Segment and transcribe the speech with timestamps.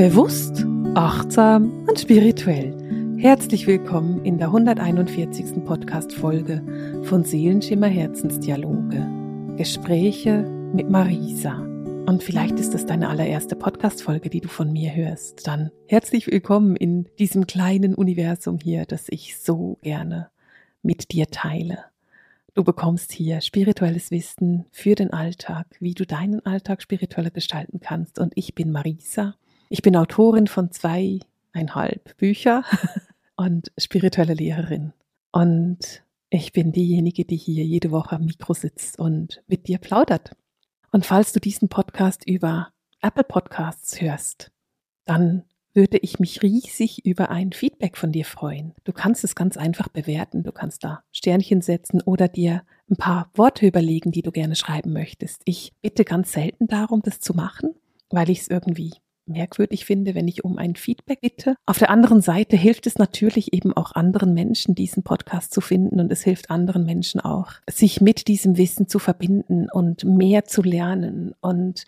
[0.00, 2.74] Bewusst, achtsam und spirituell.
[3.18, 5.62] Herzlich willkommen in der 141.
[5.62, 9.06] Podcast-Folge von Seelenschimmer Herzensdialoge.
[9.58, 11.58] Gespräche mit Marisa.
[12.06, 15.46] Und vielleicht ist das deine allererste Podcast-Folge, die du von mir hörst.
[15.46, 20.30] Dann herzlich willkommen in diesem kleinen Universum hier, das ich so gerne
[20.82, 21.84] mit dir teile.
[22.54, 28.18] Du bekommst hier spirituelles Wissen für den Alltag, wie du deinen Alltag spiritueller gestalten kannst.
[28.18, 29.34] Und ich bin Marisa
[29.70, 32.64] ich bin Autorin von zweieinhalb Bücher
[33.36, 34.92] und spirituelle Lehrerin.
[35.30, 40.36] Und ich bin diejenige, die hier jede Woche am Mikro sitzt und mit dir plaudert.
[40.90, 44.50] Und falls du diesen Podcast über Apple Podcasts hörst,
[45.04, 48.74] dann würde ich mich riesig über ein Feedback von dir freuen.
[48.82, 50.42] Du kannst es ganz einfach bewerten.
[50.42, 54.92] Du kannst da Sternchen setzen oder dir ein paar Worte überlegen, die du gerne schreiben
[54.92, 55.42] möchtest.
[55.44, 57.76] Ich bitte ganz selten darum, das zu machen,
[58.10, 58.94] weil ich es irgendwie
[59.30, 61.54] merkwürdig finde, wenn ich um ein Feedback bitte.
[61.66, 66.00] Auf der anderen Seite hilft es natürlich eben auch anderen Menschen, diesen Podcast zu finden
[66.00, 70.62] und es hilft anderen Menschen auch, sich mit diesem Wissen zu verbinden und mehr zu
[70.62, 71.84] lernen und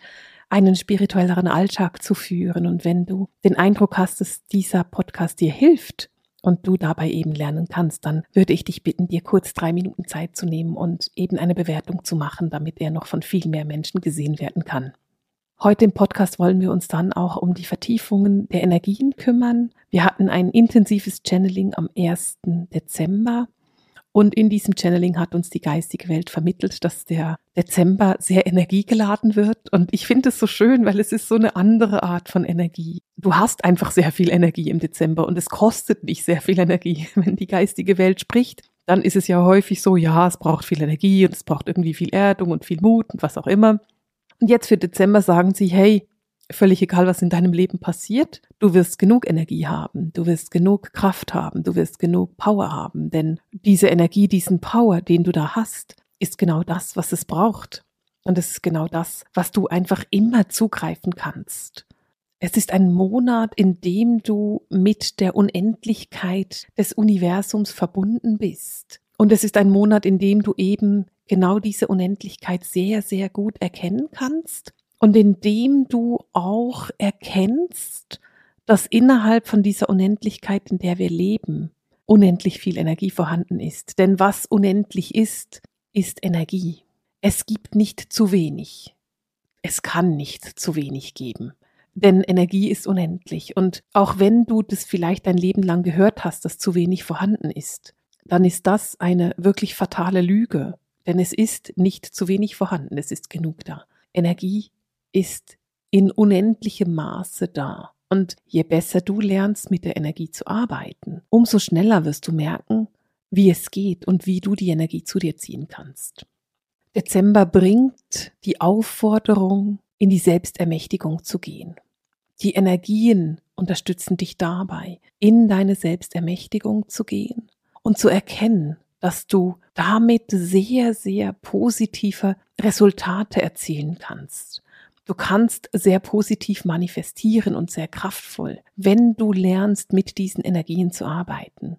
[0.49, 2.67] einen spirituelleren Alltag zu führen.
[2.67, 6.09] Und wenn du den Eindruck hast, dass dieser Podcast dir hilft,
[6.43, 10.05] und du dabei eben lernen kannst, dann würde ich dich bitten, dir kurz drei Minuten
[10.05, 13.65] Zeit zu nehmen und eben eine Bewertung zu machen, damit er noch von viel mehr
[13.65, 14.93] Menschen gesehen werden kann.
[15.63, 19.69] Heute im Podcast wollen wir uns dann auch um die Vertiefungen der Energien kümmern.
[19.89, 22.39] Wir hatten ein intensives Channeling am 1.
[22.43, 23.47] Dezember
[24.11, 29.37] und in diesem Channeling hat uns die geistige Welt vermittelt, dass der Dezember sehr energiegeladen
[29.37, 29.71] wird.
[29.71, 33.01] Und ich finde es so schön, weil es ist so eine andere Art von Energie.
[33.15, 37.07] Du hast einfach sehr viel Energie im Dezember und es kostet nicht sehr viel Energie.
[37.15, 40.81] Wenn die geistige Welt spricht, dann ist es ja häufig so, ja, es braucht viel
[40.81, 43.79] Energie und es braucht irgendwie viel Erdung und viel Mut und was auch immer.
[44.43, 46.05] Und jetzt für Dezember sagen sie, hey,
[46.51, 50.91] völlig egal, was in deinem Leben passiert, du wirst genug Energie haben, du wirst genug
[50.91, 55.55] Kraft haben, du wirst genug Power haben, denn diese Energie, diesen Power, den du da
[55.55, 57.85] hast, ist genau das, was es braucht.
[58.25, 61.85] Und es ist genau das, was du einfach immer zugreifen kannst.
[62.39, 68.99] Es ist ein Monat, in dem du mit der Unendlichkeit des Universums verbunden bist.
[69.17, 73.61] Und es ist ein Monat, in dem du eben genau diese Unendlichkeit sehr, sehr gut
[73.61, 78.19] erkennen kannst und indem du auch erkennst,
[78.65, 81.71] dass innerhalb von dieser Unendlichkeit, in der wir leben,
[82.05, 83.99] unendlich viel Energie vorhanden ist.
[83.99, 85.61] Denn was unendlich ist,
[85.91, 86.83] ist Energie.
[87.21, 88.95] Es gibt nicht zu wenig.
[89.61, 91.53] Es kann nicht zu wenig geben.
[91.95, 93.55] Denn Energie ist unendlich.
[93.55, 97.51] Und auch wenn du das vielleicht dein Leben lang gehört hast, dass zu wenig vorhanden
[97.51, 97.93] ist,
[98.25, 100.75] dann ist das eine wirklich fatale Lüge.
[101.05, 103.85] Denn es ist nicht zu wenig vorhanden, es ist genug da.
[104.13, 104.71] Energie
[105.11, 105.57] ist
[105.91, 107.91] in unendlichem Maße da.
[108.09, 112.87] Und je besser du lernst, mit der Energie zu arbeiten, umso schneller wirst du merken,
[113.31, 116.25] wie es geht und wie du die Energie zu dir ziehen kannst.
[116.95, 121.75] Dezember bringt die Aufforderung, in die Selbstermächtigung zu gehen.
[122.41, 127.49] Die Energien unterstützen dich dabei, in deine Selbstermächtigung zu gehen
[127.81, 134.63] und zu erkennen, dass du damit sehr, sehr positive Resultate erzielen kannst.
[135.03, 141.03] Du kannst sehr positiv manifestieren und sehr kraftvoll, wenn du lernst, mit diesen Energien zu
[141.03, 141.75] arbeiten.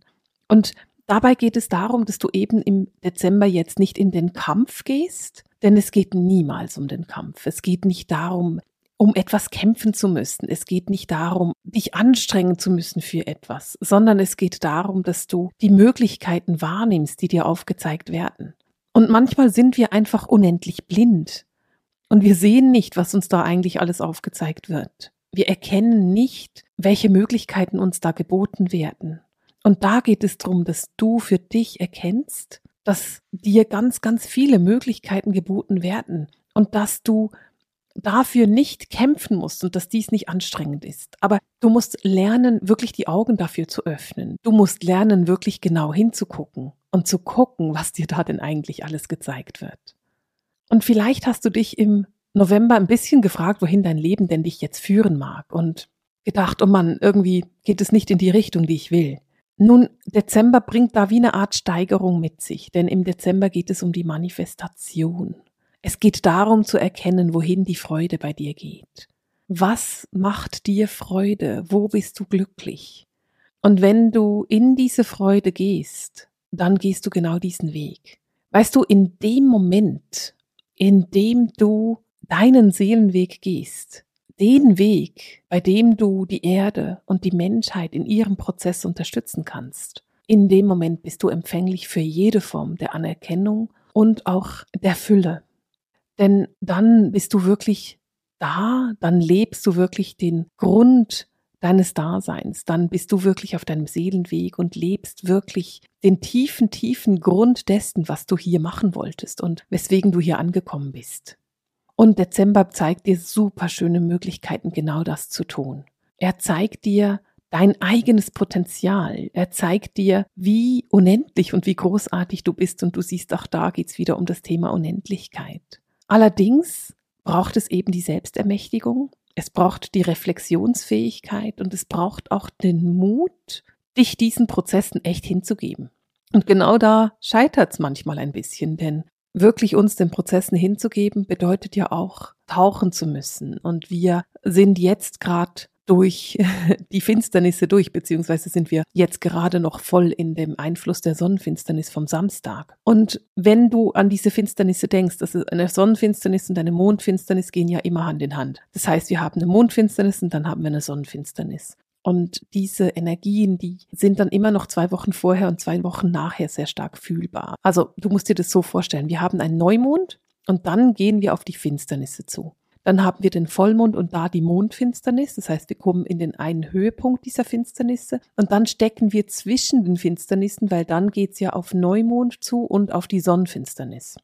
[0.48, 0.72] Und
[1.06, 5.44] dabei geht es darum, dass du eben im Dezember jetzt nicht in den Kampf gehst,
[5.62, 7.46] denn es geht niemals um den Kampf.
[7.46, 8.60] Es geht nicht darum,
[9.04, 10.48] um etwas kämpfen zu müssen.
[10.48, 15.26] Es geht nicht darum, dich anstrengen zu müssen für etwas, sondern es geht darum, dass
[15.26, 18.54] du die Möglichkeiten wahrnimmst, die dir aufgezeigt werden.
[18.94, 21.44] Und manchmal sind wir einfach unendlich blind
[22.08, 25.12] und wir sehen nicht, was uns da eigentlich alles aufgezeigt wird.
[25.34, 29.20] Wir erkennen nicht, welche Möglichkeiten uns da geboten werden.
[29.62, 34.58] Und da geht es darum, dass du für dich erkennst, dass dir ganz, ganz viele
[34.58, 37.32] Möglichkeiten geboten werden und dass du
[37.94, 41.16] dafür nicht kämpfen musst und dass dies nicht anstrengend ist.
[41.20, 44.36] Aber du musst lernen, wirklich die Augen dafür zu öffnen.
[44.42, 49.08] Du musst lernen, wirklich genau hinzugucken und zu gucken, was dir da denn eigentlich alles
[49.08, 49.96] gezeigt wird.
[50.68, 54.60] Und vielleicht hast du dich im November ein bisschen gefragt, wohin dein Leben denn dich
[54.60, 55.88] jetzt führen mag und
[56.24, 59.18] gedacht, oh Mann, irgendwie geht es nicht in die Richtung, die ich will.
[59.56, 63.84] Nun, Dezember bringt da wie eine Art Steigerung mit sich, denn im Dezember geht es
[63.84, 65.36] um die Manifestation.
[65.86, 69.06] Es geht darum zu erkennen, wohin die Freude bei dir geht.
[69.48, 71.62] Was macht dir Freude?
[71.68, 73.06] Wo bist du glücklich?
[73.60, 78.18] Und wenn du in diese Freude gehst, dann gehst du genau diesen Weg.
[78.50, 80.34] Weißt du, in dem Moment,
[80.74, 84.06] in dem du deinen Seelenweg gehst,
[84.40, 90.02] den Weg, bei dem du die Erde und die Menschheit in ihrem Prozess unterstützen kannst.
[90.26, 95.43] In dem Moment bist du empfänglich für jede Form der Anerkennung und auch der Fülle.
[96.18, 97.98] Denn dann bist du wirklich
[98.38, 101.28] da, dann lebst du wirklich den Grund
[101.60, 107.20] deines Daseins, dann bist du wirklich auf deinem Seelenweg und lebst wirklich den tiefen, tiefen
[107.20, 111.38] Grund dessen, was du hier machen wolltest und weswegen du hier angekommen bist.
[111.96, 115.84] Und Dezember zeigt dir super schöne Möglichkeiten, genau das zu tun.
[116.18, 117.20] Er zeigt dir
[117.50, 119.30] dein eigenes Potenzial.
[119.32, 122.82] Er zeigt dir, wie unendlich und wie großartig du bist.
[122.82, 125.80] Und du siehst, auch da geht's wieder um das Thema Unendlichkeit.
[126.06, 129.10] Allerdings braucht es eben die Selbstermächtigung.
[129.34, 133.64] Es braucht die Reflexionsfähigkeit und es braucht auch den Mut,
[133.96, 135.90] dich diesen Prozessen echt hinzugeben.
[136.32, 141.90] Und genau da scheitert's manchmal ein bisschen, denn wirklich uns den Prozessen hinzugeben, bedeutet ja
[141.90, 143.58] auch tauchen zu müssen.
[143.58, 146.38] Und wir sind jetzt gerade durch
[146.92, 151.90] die Finsternisse durch, beziehungsweise sind wir jetzt gerade noch voll in dem Einfluss der Sonnenfinsternis
[151.90, 152.76] vom Samstag.
[152.84, 157.80] Und wenn du an diese Finsternisse denkst, dass eine Sonnenfinsternis und eine Mondfinsternis gehen ja
[157.80, 158.60] immer Hand in Hand.
[158.72, 161.76] Das heißt, wir haben eine Mondfinsternis und dann haben wir eine Sonnenfinsternis.
[162.02, 166.50] Und diese Energien, die sind dann immer noch zwei Wochen vorher und zwei Wochen nachher
[166.50, 167.56] sehr stark fühlbar.
[167.62, 169.08] Also du musst dir das so vorstellen.
[169.08, 172.54] Wir haben einen Neumond und dann gehen wir auf die Finsternisse zu.
[172.84, 175.34] Dann haben wir den Vollmond und da die Mondfinsternis.
[175.34, 179.84] Das heißt, wir kommen in den einen Höhepunkt dieser Finsternisse und dann stecken wir zwischen
[179.84, 184.16] den Finsternissen, weil dann geht's ja auf Neumond zu und auf die Sonnenfinsternis.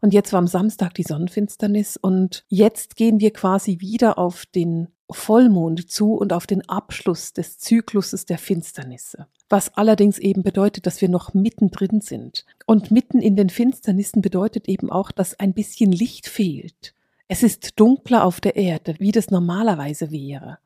[0.00, 4.88] Und jetzt war am Samstag die Sonnenfinsternis und jetzt gehen wir quasi wieder auf den
[5.10, 9.26] Vollmond zu und auf den Abschluss des Zykluses der Finsternisse.
[9.48, 12.44] Was allerdings eben bedeutet, dass wir noch mittendrin sind.
[12.66, 16.94] Und mitten in den Finsternissen bedeutet eben auch, dass ein bisschen Licht fehlt.
[17.28, 20.58] Es ist dunkler auf der Erde, wie das normalerweise wäre.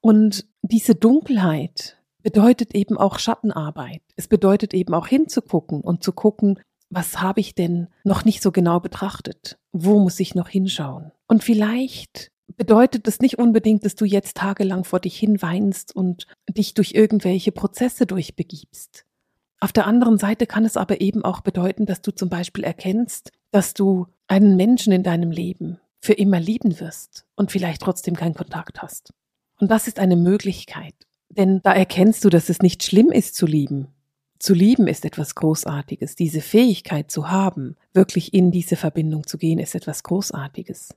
[0.00, 4.02] Und diese Dunkelheit bedeutet eben auch Schattenarbeit.
[4.16, 6.58] Es bedeutet eben auch hinzugucken und zu gucken,
[6.90, 9.58] was habe ich denn noch nicht so genau betrachtet?
[9.72, 11.12] Wo muss ich noch hinschauen?
[11.28, 16.26] Und vielleicht bedeutet das nicht unbedingt, dass du jetzt tagelang vor dich hin weinst und
[16.48, 19.06] dich durch irgendwelche Prozesse durchbegibst.
[19.60, 23.30] Auf der anderen Seite kann es aber eben auch bedeuten, dass du zum Beispiel erkennst,
[23.52, 28.34] dass du einen Menschen in deinem Leben für immer lieben wirst und vielleicht trotzdem keinen
[28.34, 29.12] Kontakt hast.
[29.58, 30.94] Und das ist eine Möglichkeit,
[31.28, 33.88] denn da erkennst du, dass es nicht schlimm ist zu lieben.
[34.38, 36.16] Zu lieben ist etwas Großartiges.
[36.16, 40.94] Diese Fähigkeit zu haben, wirklich in diese Verbindung zu gehen, ist etwas Großartiges.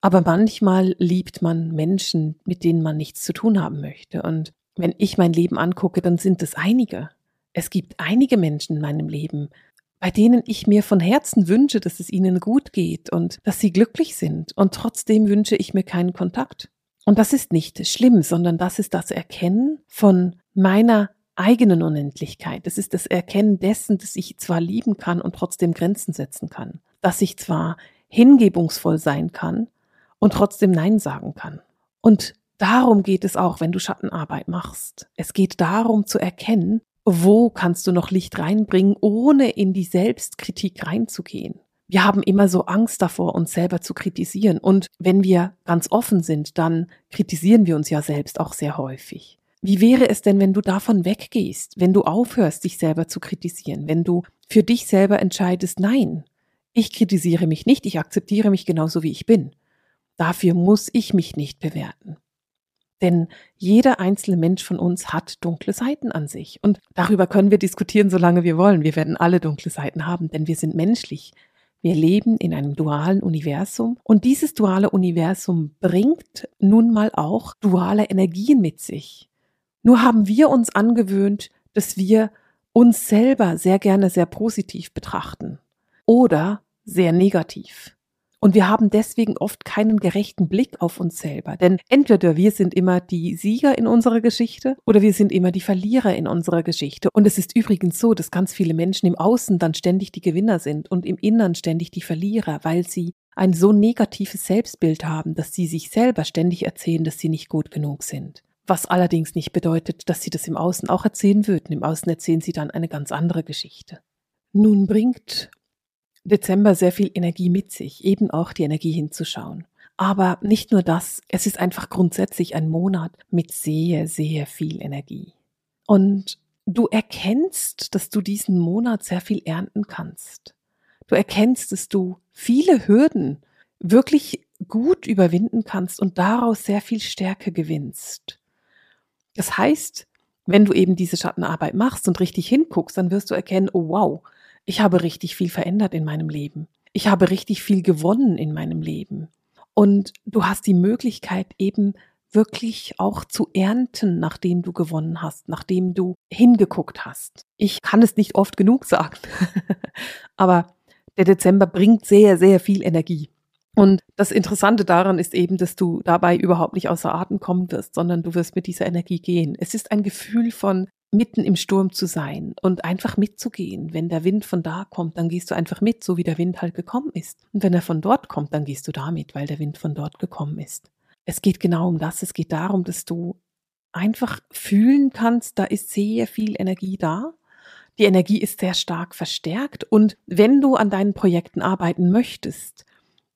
[0.00, 4.22] Aber manchmal liebt man Menschen, mit denen man nichts zu tun haben möchte.
[4.22, 7.10] Und wenn ich mein Leben angucke, dann sind es einige.
[7.52, 9.50] Es gibt einige Menschen in meinem Leben,
[10.00, 13.72] bei denen ich mir von Herzen wünsche, dass es ihnen gut geht und dass sie
[13.72, 14.56] glücklich sind.
[14.56, 16.70] Und trotzdem wünsche ich mir keinen Kontakt.
[17.04, 22.66] Und das ist nicht schlimm, sondern das ist das Erkennen von meiner eigenen Unendlichkeit.
[22.66, 26.80] Das ist das Erkennen dessen, dass ich zwar lieben kann und trotzdem Grenzen setzen kann.
[27.02, 27.76] Dass ich zwar
[28.08, 29.68] hingebungsvoll sein kann
[30.18, 31.60] und trotzdem Nein sagen kann.
[32.00, 35.08] Und darum geht es auch, wenn du Schattenarbeit machst.
[35.16, 40.86] Es geht darum zu erkennen, wo kannst du noch Licht reinbringen, ohne in die Selbstkritik
[40.86, 41.60] reinzugehen.
[41.88, 44.58] Wir haben immer so Angst davor, uns selber zu kritisieren.
[44.58, 49.38] Und wenn wir ganz offen sind, dann kritisieren wir uns ja selbst auch sehr häufig.
[49.62, 53.88] Wie wäre es denn, wenn du davon weggehst, wenn du aufhörst, dich selber zu kritisieren,
[53.88, 56.24] wenn du für dich selber entscheidest, nein,
[56.72, 59.50] ich kritisiere mich nicht, ich akzeptiere mich genauso, wie ich bin.
[60.16, 62.16] Dafür muss ich mich nicht bewerten.
[63.02, 66.58] Denn jeder einzelne Mensch von uns hat dunkle Seiten an sich.
[66.62, 68.82] Und darüber können wir diskutieren, solange wir wollen.
[68.82, 71.32] Wir werden alle dunkle Seiten haben, denn wir sind menschlich.
[71.82, 78.04] Wir leben in einem dualen Universum und dieses duale Universum bringt nun mal auch duale
[78.04, 79.30] Energien mit sich.
[79.82, 82.30] Nur haben wir uns angewöhnt, dass wir
[82.72, 85.58] uns selber sehr gerne sehr positiv betrachten
[86.04, 87.96] oder sehr negativ.
[88.42, 91.58] Und wir haben deswegen oft keinen gerechten Blick auf uns selber.
[91.58, 95.60] Denn entweder wir sind immer die Sieger in unserer Geschichte oder wir sind immer die
[95.60, 97.10] Verlierer in unserer Geschichte.
[97.12, 100.58] Und es ist übrigens so, dass ganz viele Menschen im Außen dann ständig die Gewinner
[100.58, 105.52] sind und im Innern ständig die Verlierer, weil sie ein so negatives Selbstbild haben, dass
[105.52, 108.42] sie sich selber ständig erzählen, dass sie nicht gut genug sind.
[108.66, 111.72] Was allerdings nicht bedeutet, dass sie das im Außen auch erzählen würden.
[111.72, 113.98] Im Außen erzählen sie dann eine ganz andere Geschichte.
[114.52, 115.50] Nun bringt
[116.24, 119.66] Dezember sehr viel Energie mit sich, eben auch die Energie hinzuschauen.
[119.96, 125.34] Aber nicht nur das, es ist einfach grundsätzlich ein Monat mit sehr, sehr viel Energie.
[125.86, 130.54] Und du erkennst, dass du diesen Monat sehr viel ernten kannst.
[131.06, 133.38] Du erkennst, dass du viele Hürden
[133.80, 138.38] wirklich gut überwinden kannst und daraus sehr viel Stärke gewinnst.
[139.34, 140.06] Das heißt,
[140.46, 144.22] wenn du eben diese Schattenarbeit machst und richtig hinguckst, dann wirst du erkennen, oh wow,
[144.70, 146.68] ich habe richtig viel verändert in meinem Leben.
[146.92, 149.26] Ich habe richtig viel gewonnen in meinem Leben.
[149.74, 151.94] Und du hast die Möglichkeit eben
[152.30, 157.46] wirklich auch zu ernten, nachdem du gewonnen hast, nachdem du hingeguckt hast.
[157.56, 159.18] Ich kann es nicht oft genug sagen,
[160.36, 160.72] aber
[161.16, 163.28] der Dezember bringt sehr, sehr viel Energie.
[163.74, 167.96] Und das Interessante daran ist eben, dass du dabei überhaupt nicht außer Atem kommen wirst,
[167.96, 169.56] sondern du wirst mit dieser Energie gehen.
[169.58, 173.92] Es ist ein Gefühl von mitten im Sturm zu sein und einfach mitzugehen.
[173.92, 176.62] Wenn der Wind von da kommt, dann gehst du einfach mit, so wie der Wind
[176.62, 177.44] halt gekommen ist.
[177.52, 180.18] Und wenn er von dort kommt, dann gehst du damit, weil der Wind von dort
[180.18, 180.90] gekommen ist.
[181.24, 182.22] Es geht genau um das.
[182.22, 183.36] Es geht darum, dass du
[183.92, 187.34] einfach fühlen kannst, da ist sehr viel Energie da.
[187.98, 189.84] Die Energie ist sehr stark verstärkt.
[189.84, 192.86] Und wenn du an deinen Projekten arbeiten möchtest,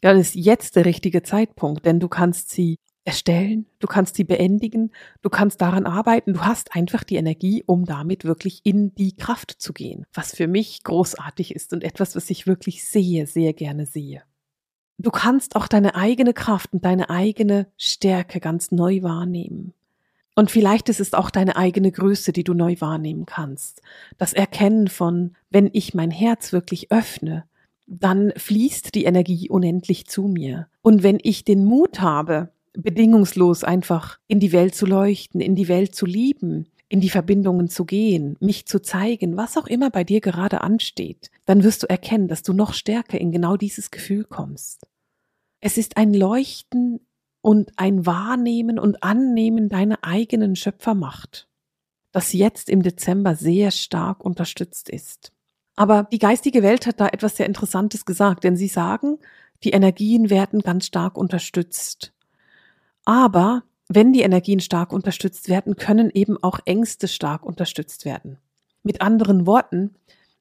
[0.01, 4.91] dann ist jetzt der richtige Zeitpunkt, denn du kannst sie erstellen, du kannst sie beendigen,
[5.23, 9.51] du kannst daran arbeiten, du hast einfach die Energie, um damit wirklich in die Kraft
[9.59, 13.87] zu gehen, was für mich großartig ist und etwas, was ich wirklich sehr, sehr gerne
[13.87, 14.23] sehe.
[14.99, 19.75] Du kannst auch deine eigene Kraft und deine eigene Stärke ganz neu wahrnehmen.
[20.37, 23.83] Und vielleicht ist es auch deine eigene Größe, die du neu wahrnehmen kannst.
[24.19, 27.45] Das Erkennen von, wenn ich mein Herz wirklich öffne,
[27.87, 30.69] dann fließt die Energie unendlich zu mir.
[30.83, 35.69] Und wenn ich den Mut habe, bedingungslos einfach in die Welt zu leuchten, in die
[35.69, 40.05] Welt zu lieben, in die Verbindungen zu gehen, mich zu zeigen, was auch immer bei
[40.05, 44.25] dir gerade ansteht, dann wirst du erkennen, dass du noch stärker in genau dieses Gefühl
[44.25, 44.87] kommst.
[45.61, 47.01] Es ist ein Leuchten
[47.41, 51.49] und ein Wahrnehmen und Annehmen deiner eigenen Schöpfermacht,
[52.11, 55.33] das jetzt im Dezember sehr stark unterstützt ist.
[55.77, 59.19] Aber die geistige Welt hat da etwas sehr Interessantes gesagt, denn sie sagen,
[59.63, 62.14] die Energien werden ganz stark unterstützt.
[63.05, 68.39] Aber wenn die Energien stark unterstützt werden, können eben auch Ängste stark unterstützt werden.
[68.83, 69.95] Mit anderen Worten,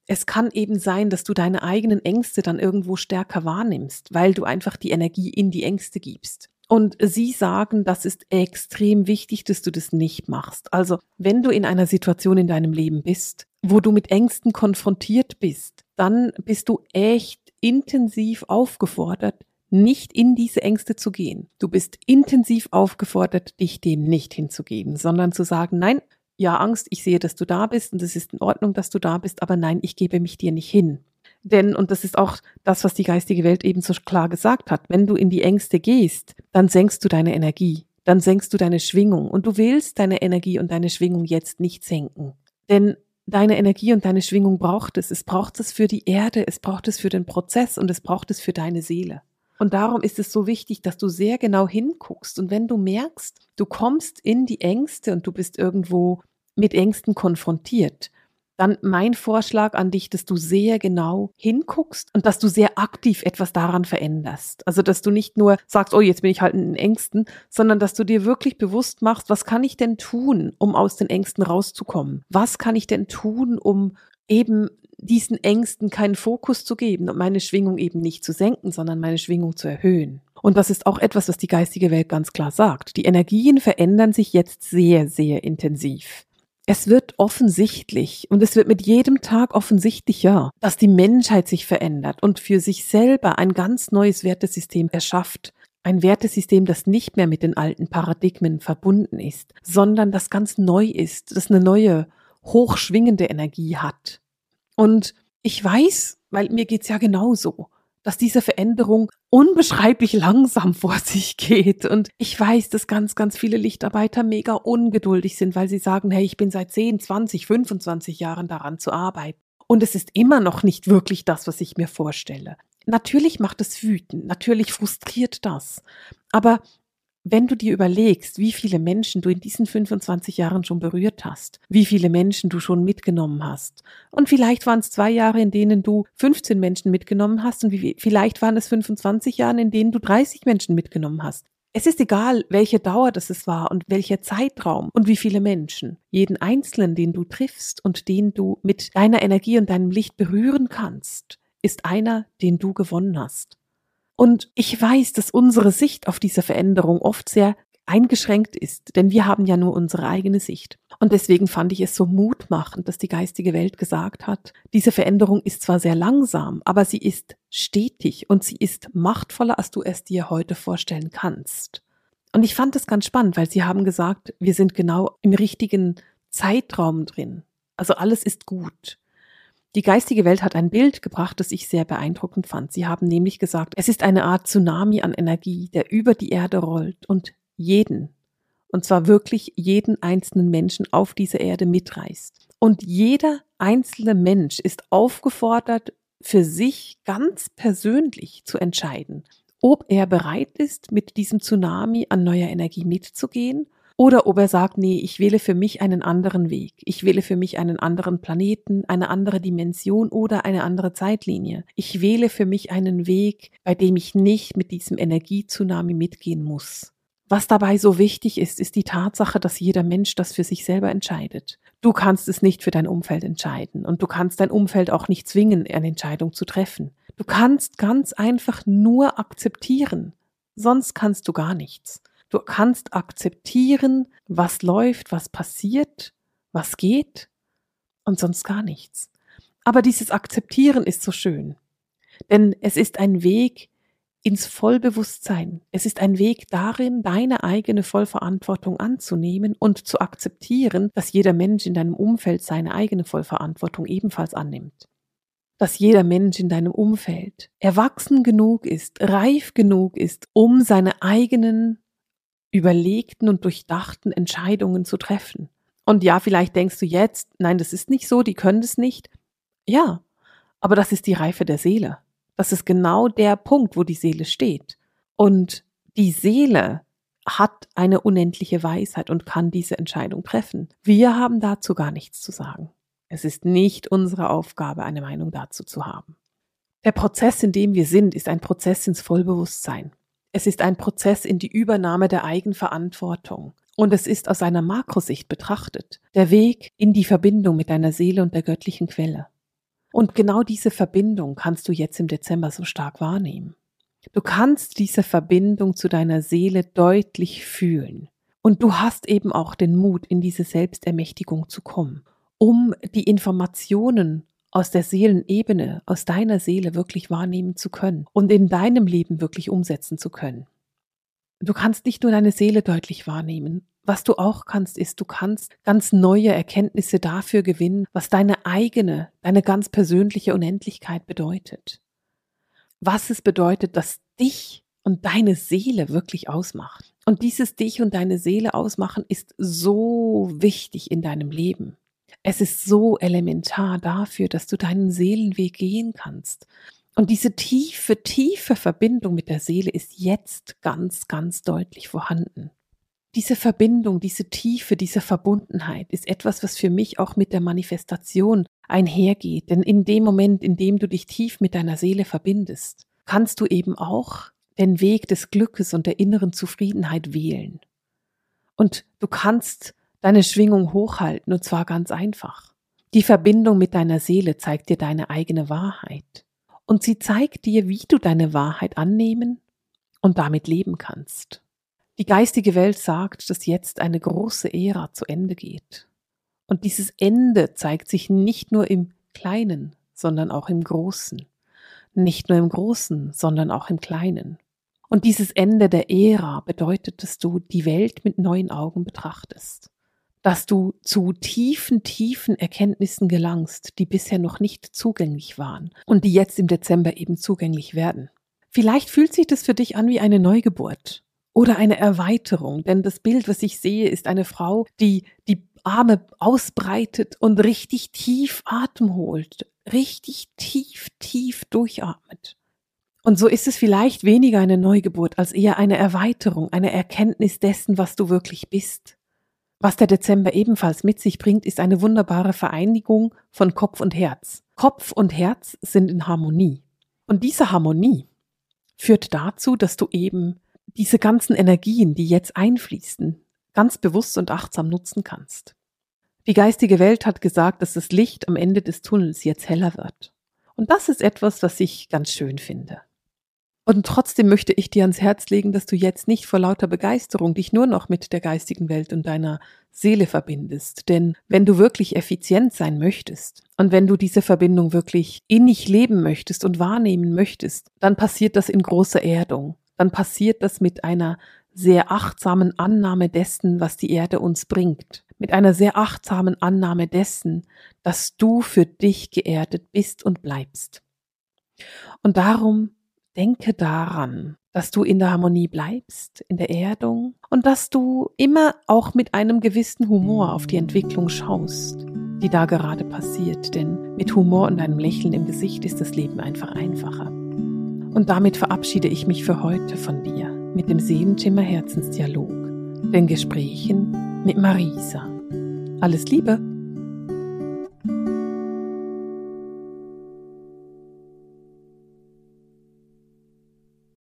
[0.08, 4.44] es kann eben sein, dass du deine eigenen Ängste dann irgendwo stärker wahrnimmst, weil du
[4.44, 6.50] einfach die Energie in die Ängste gibst.
[6.68, 10.74] Und sie sagen, das ist extrem wichtig, dass du das nicht machst.
[10.74, 15.40] Also, wenn du in einer Situation in deinem Leben bist, wo du mit Ängsten konfrontiert
[15.40, 19.36] bist, dann bist du echt intensiv aufgefordert,
[19.74, 21.50] nicht in diese Ängste zu gehen.
[21.60, 26.00] Du bist intensiv aufgefordert, dich dem nicht hinzugeben, sondern zu sagen, nein,
[26.38, 29.00] ja, Angst, ich sehe, dass du da bist und es ist in Ordnung, dass du
[29.00, 31.00] da bist, aber nein, ich gebe mich dir nicht hin.
[31.42, 34.84] Denn, und das ist auch das, was die geistige Welt eben so klar gesagt hat,
[34.90, 38.80] wenn du in die Ängste gehst, dann senkst du deine Energie, dann senkst du deine
[38.80, 42.34] Schwingung und du willst deine Energie und deine Schwingung jetzt nicht senken.
[42.70, 45.12] Denn deine Energie und deine Schwingung braucht es.
[45.12, 48.32] Es braucht es für die Erde, es braucht es für den Prozess und es braucht
[48.32, 49.22] es für deine Seele.
[49.64, 52.38] Und darum ist es so wichtig, dass du sehr genau hinguckst.
[52.38, 56.22] Und wenn du merkst, du kommst in die Ängste und du bist irgendwo
[56.58, 58.12] mit Ängsten konfrontiert,
[58.58, 63.24] dann mein Vorschlag an dich, dass du sehr genau hinguckst und dass du sehr aktiv
[63.24, 64.68] etwas daran veränderst.
[64.68, 67.80] Also, dass du nicht nur sagst, oh, jetzt bin ich halt in den Ängsten, sondern
[67.80, 71.42] dass du dir wirklich bewusst machst, was kann ich denn tun, um aus den Ängsten
[71.42, 72.26] rauszukommen?
[72.28, 73.96] Was kann ich denn tun, um
[74.28, 74.68] eben
[75.06, 79.18] diesen Ängsten keinen Fokus zu geben und meine Schwingung eben nicht zu senken, sondern meine
[79.18, 80.22] Schwingung zu erhöhen.
[80.42, 82.98] Und das ist auch etwas, was die geistige Welt ganz klar sagt.
[82.98, 86.26] Die Energien verändern sich jetzt sehr, sehr intensiv.
[86.66, 92.24] Es wird offensichtlich und es wird mit jedem Tag offensichtlicher, dass die Menschheit sich verändert
[92.24, 95.54] und für sich selber ein ganz neues Wertesystem erschafft.
[95.84, 100.86] Ein Wertesystem, das nicht mehr mit den alten Paradigmen verbunden ist, sondern das ganz neu
[100.86, 102.08] ist, das eine neue,
[102.46, 104.22] hochschwingende Energie hat.
[104.76, 107.70] Und ich weiß, weil mir geht's ja genauso,
[108.04, 111.86] dass diese Veränderung unbeschreiblich langsam vor sich geht.
[111.86, 116.24] Und ich weiß, dass ganz, ganz viele Lichtarbeiter mega ungeduldig sind, weil sie sagen, hey,
[116.24, 119.40] ich bin seit 10, 20, 25 Jahren daran zu arbeiten.
[119.68, 122.58] Und es ist immer noch nicht wirklich das, was ich mir vorstelle.
[122.86, 125.82] Natürlich macht es wütend, natürlich frustriert das.
[126.32, 126.62] Aber
[127.24, 131.60] wenn du dir überlegst, wie viele Menschen du in diesen 25 Jahren schon berührt hast,
[131.70, 135.84] wie viele Menschen du schon mitgenommen hast, und vielleicht waren es zwei Jahre, in denen
[135.84, 140.00] du 15 Menschen mitgenommen hast, und wie, vielleicht waren es 25 Jahre, in denen du
[140.00, 141.46] 30 Menschen mitgenommen hast.
[141.76, 145.98] Es ist egal, welche Dauer das es war und welcher Zeitraum und wie viele Menschen.
[146.12, 150.70] Jeden Einzelnen, den du triffst und den du mit deiner Energie und deinem Licht berühren
[150.70, 153.58] kannst, ist einer, den du gewonnen hast.
[154.16, 157.56] Und ich weiß, dass unsere Sicht auf diese Veränderung oft sehr
[157.86, 160.80] eingeschränkt ist, denn wir haben ja nur unsere eigene Sicht.
[161.00, 165.42] Und deswegen fand ich es so mutmachend, dass die geistige Welt gesagt hat, diese Veränderung
[165.44, 170.04] ist zwar sehr langsam, aber sie ist stetig und sie ist machtvoller, als du es
[170.04, 171.84] dir heute vorstellen kannst.
[172.32, 175.96] Und ich fand es ganz spannend, weil sie haben gesagt, wir sind genau im richtigen
[176.30, 177.44] Zeitraum drin.
[177.78, 178.98] Also alles ist gut.
[179.76, 182.72] Die geistige Welt hat ein Bild gebracht, das ich sehr beeindruckend fand.
[182.72, 186.58] Sie haben nämlich gesagt, es ist eine Art Tsunami an Energie, der über die Erde
[186.60, 188.10] rollt und jeden,
[188.68, 192.50] und zwar wirklich jeden einzelnen Menschen auf dieser Erde mitreißt.
[192.60, 199.24] Und jeder einzelne Mensch ist aufgefordert, für sich ganz persönlich zu entscheiden,
[199.62, 204.78] ob er bereit ist, mit diesem Tsunami an neuer Energie mitzugehen oder ob er sagt,
[204.78, 206.74] nee, ich wähle für mich einen anderen Weg.
[206.84, 211.64] Ich wähle für mich einen anderen Planeten, eine andere Dimension oder eine andere Zeitlinie.
[211.76, 216.94] Ich wähle für mich einen Weg, bei dem ich nicht mit diesem Energietsunami mitgehen muss.
[217.30, 220.90] Was dabei so wichtig ist, ist die Tatsache, dass jeder Mensch das für sich selber
[220.90, 221.60] entscheidet.
[221.82, 225.28] Du kannst es nicht für dein Umfeld entscheiden und du kannst dein Umfeld auch nicht
[225.28, 226.92] zwingen, eine Entscheidung zu treffen.
[227.16, 230.14] Du kannst ganz einfach nur akzeptieren,
[230.56, 232.02] sonst kannst du gar nichts.
[232.34, 236.16] Du kannst akzeptieren, was läuft, was passiert,
[236.52, 237.30] was geht
[238.06, 239.12] und sonst gar nichts.
[239.64, 241.58] Aber dieses Akzeptieren ist so schön.
[242.32, 243.70] Denn es ist ein Weg
[244.24, 245.62] ins Vollbewusstsein.
[245.72, 251.68] Es ist ein Weg darin, deine eigene Vollverantwortung anzunehmen und zu akzeptieren, dass jeder Mensch
[251.68, 254.90] in deinem Umfeld seine eigene Vollverantwortung ebenfalls annimmt.
[255.60, 261.83] Dass jeder Mensch in deinem Umfeld erwachsen genug ist, reif genug ist, um seine eigenen
[262.54, 265.50] überlegten und durchdachten Entscheidungen zu treffen.
[265.86, 269.10] Und ja, vielleicht denkst du jetzt, nein, das ist nicht so, die können das nicht.
[269.68, 270.02] Ja,
[270.62, 271.98] aber das ist die Reife der Seele.
[272.38, 274.78] Das ist genau der Punkt, wo die Seele steht.
[275.16, 275.66] Und
[275.98, 276.82] die Seele
[277.28, 280.70] hat eine unendliche Weisheit und kann diese Entscheidung treffen.
[280.84, 282.70] Wir haben dazu gar nichts zu sagen.
[283.10, 286.16] Es ist nicht unsere Aufgabe, eine Meinung dazu zu haben.
[286.84, 289.92] Der Prozess, in dem wir sind, ist ein Prozess ins Vollbewusstsein.
[290.36, 293.54] Es ist ein Prozess in die Übernahme der Eigenverantwortung.
[293.76, 298.24] Und es ist aus einer Makrosicht betrachtet der Weg in die Verbindung mit deiner Seele
[298.24, 299.28] und der göttlichen Quelle.
[299.92, 303.56] Und genau diese Verbindung kannst du jetzt im Dezember so stark wahrnehmen.
[304.12, 308.10] Du kannst diese Verbindung zu deiner Seele deutlich fühlen.
[308.42, 312.04] Und du hast eben auch den Mut, in diese Selbstermächtigung zu kommen,
[312.40, 318.48] um die Informationen aus der Seelenebene, aus deiner Seele wirklich wahrnehmen zu können und in
[318.48, 320.46] deinem Leben wirklich umsetzen zu können.
[321.40, 323.68] Du kannst nicht nur deine Seele deutlich wahrnehmen.
[323.84, 329.12] Was du auch kannst, ist, du kannst ganz neue Erkenntnisse dafür gewinnen, was deine eigene,
[329.22, 331.82] deine ganz persönliche Unendlichkeit bedeutet.
[332.80, 336.94] Was es bedeutet, dass dich und deine Seele wirklich ausmacht.
[337.06, 341.76] Und dieses dich und deine Seele ausmachen ist so wichtig in deinem Leben.
[342.24, 346.48] Es ist so elementar dafür, dass du deinen Seelenweg gehen kannst.
[346.96, 352.52] Und diese tiefe, tiefe Verbindung mit der Seele ist jetzt ganz, ganz deutlich vorhanden.
[353.16, 358.48] Diese Verbindung, diese Tiefe, diese Verbundenheit ist etwas, was für mich auch mit der Manifestation
[358.68, 359.50] einhergeht.
[359.50, 363.46] Denn in dem Moment, in dem du dich tief mit deiner Seele verbindest, kannst du
[363.46, 367.60] eben auch den Weg des Glückes und der inneren Zufriedenheit wählen.
[368.56, 372.54] Und du kannst deine Schwingung hochhalten, und zwar ganz einfach.
[372.94, 376.26] Die Verbindung mit deiner Seele zeigt dir deine eigene Wahrheit.
[376.66, 379.40] Und sie zeigt dir, wie du deine Wahrheit annehmen
[380.02, 381.42] und damit leben kannst.
[381.98, 385.88] Die geistige Welt sagt, dass jetzt eine große Ära zu Ende geht.
[386.48, 391.26] Und dieses Ende zeigt sich nicht nur im Kleinen, sondern auch im Großen.
[391.94, 394.38] Nicht nur im Großen, sondern auch im Kleinen.
[394.90, 399.73] Und dieses Ende der Ära bedeutet, dass du die Welt mit neuen Augen betrachtest
[400.24, 406.14] dass du zu tiefen, tiefen Erkenntnissen gelangst, die bisher noch nicht zugänglich waren und die
[406.14, 408.10] jetzt im Dezember eben zugänglich werden.
[408.50, 413.00] Vielleicht fühlt sich das für dich an wie eine Neugeburt oder eine Erweiterung, denn das
[413.00, 418.96] Bild, was ich sehe, ist eine Frau, die die Arme ausbreitet und richtig tief Atem
[418.96, 422.38] holt, richtig tief, tief durchatmet.
[423.04, 427.78] Und so ist es vielleicht weniger eine Neugeburt als eher eine Erweiterung, eine Erkenntnis dessen,
[427.78, 428.98] was du wirklich bist.
[429.64, 434.44] Was der Dezember ebenfalls mit sich bringt, ist eine wunderbare Vereinigung von Kopf und Herz.
[434.56, 436.62] Kopf und Herz sind in Harmonie.
[437.08, 438.10] Und diese Harmonie
[438.76, 440.42] führt dazu, dass du eben
[440.76, 443.24] diese ganzen Energien, die jetzt einfließen,
[443.54, 445.56] ganz bewusst und achtsam nutzen kannst.
[446.28, 450.14] Die geistige Welt hat gesagt, dass das Licht am Ende des Tunnels jetzt heller wird.
[450.56, 452.82] Und das ist etwas, was ich ganz schön finde.
[453.66, 457.34] Und trotzdem möchte ich dir ans Herz legen, dass du jetzt nicht vor lauter Begeisterung
[457.34, 459.40] dich nur noch mit der geistigen Welt und deiner
[459.72, 460.90] Seele verbindest.
[460.90, 466.04] Denn wenn du wirklich effizient sein möchtest und wenn du diese Verbindung wirklich innig leben
[466.04, 469.56] möchtest und wahrnehmen möchtest, dann passiert das in großer Erdung.
[469.78, 471.18] Dann passiert das mit einer
[471.54, 475.06] sehr achtsamen Annahme dessen, was die Erde uns bringt.
[475.20, 477.48] Mit einer sehr achtsamen Annahme dessen,
[477.82, 480.84] dass du für dich geerdet bist und bleibst.
[482.02, 482.72] Und darum
[483.16, 488.56] Denke daran, dass du in der Harmonie bleibst, in der Erdung und dass du immer
[488.66, 491.86] auch mit einem gewissen Humor auf die Entwicklung schaust,
[492.24, 493.54] die da gerade passiert.
[493.54, 497.08] Denn mit Humor und einem Lächeln im Gesicht ist das Leben einfach einfacher.
[497.08, 502.32] Und damit verabschiede ich mich für heute von dir mit dem Seelenschimmer Herzensdialog,
[502.92, 505.08] den Gesprächen mit Marisa.
[505.82, 506.53] Alles Liebe!